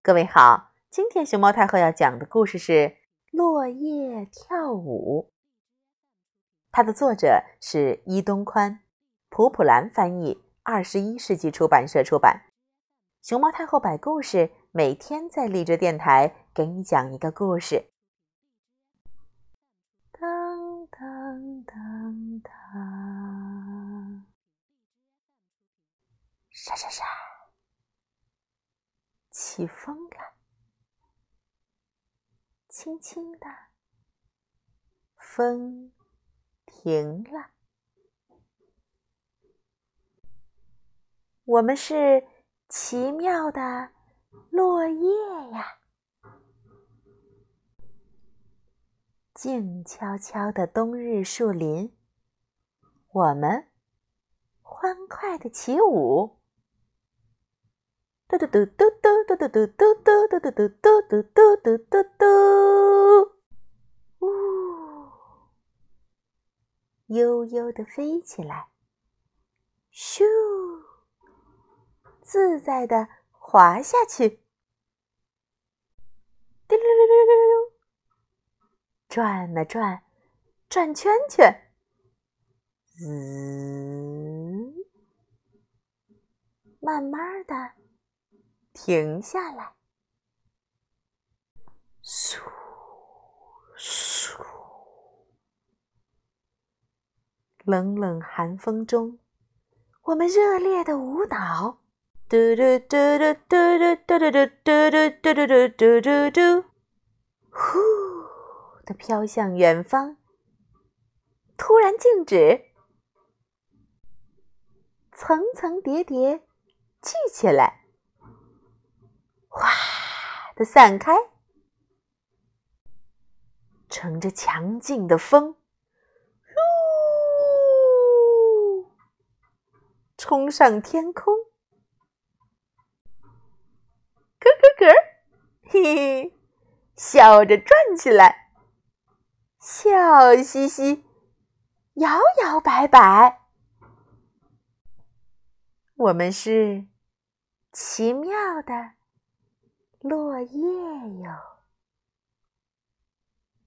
[0.00, 2.72] 各位好，今天熊猫太后要讲的故事是
[3.32, 5.30] 《落叶跳舞》，
[6.70, 8.80] 它的作者是伊东宽，
[9.28, 12.44] 普普兰翻译，二十一世纪出版社出版。
[13.20, 17.90] 熊猫太后摆故事，每天在励志电台给你讲一个故事。
[20.12, 24.26] 当当当当，
[26.50, 27.04] 沙沙沙。
[29.40, 30.34] 起风了，
[32.68, 33.46] 轻轻的，
[35.16, 35.92] 风
[36.66, 37.52] 停了。
[41.44, 42.26] 我们是
[42.68, 43.92] 奇妙的
[44.50, 45.78] 落叶呀，
[49.34, 51.96] 静悄悄的冬日树林，
[53.12, 53.70] 我们
[54.62, 56.37] 欢快的起舞。
[58.30, 60.68] 嘟嘟嘟嘟嘟嘟嘟嘟嘟嘟嘟嘟嘟
[61.00, 62.26] 嘟嘟嘟嘟嘟，
[64.18, 64.26] 呜，
[67.06, 68.68] 悠悠的飞起来，
[69.90, 70.26] 咻，
[72.20, 74.28] 自在的滑下去，
[76.68, 77.72] 滴溜溜溜溜溜，
[79.08, 80.02] 转了转，
[80.68, 81.72] 转圈圈，
[82.92, 83.06] 滋，
[86.78, 87.72] 慢慢的。
[88.72, 89.74] 停下来，
[92.04, 92.38] 嗖
[93.76, 94.40] 嗖，
[97.64, 99.18] 冷冷寒风中，
[100.02, 101.78] 我们热烈的舞蹈，
[102.28, 106.64] 嘟嘟嘟嘟嘟嘟嘟嘟嘟嘟嘟嘟嘟嘟嘟，
[107.50, 107.78] 呼
[108.86, 110.16] 的飘向远方，
[111.56, 112.66] 突然静止，
[115.12, 116.38] 层层叠叠
[117.02, 117.87] 聚起来。
[120.58, 121.12] 的散开，
[123.88, 125.54] 乘着强劲的风，
[128.32, 128.90] 呜，
[130.16, 131.32] 冲上天空，
[134.40, 134.92] 咯咯咯，
[135.62, 136.36] 嘿嘿，
[136.96, 138.50] 笑着转起来，
[139.60, 141.04] 笑嘻嘻，
[141.94, 143.42] 摇摇摆摆，
[145.94, 146.88] 我们是
[147.70, 148.97] 奇妙的。
[150.00, 150.60] 落叶
[151.22, 151.57] 哟。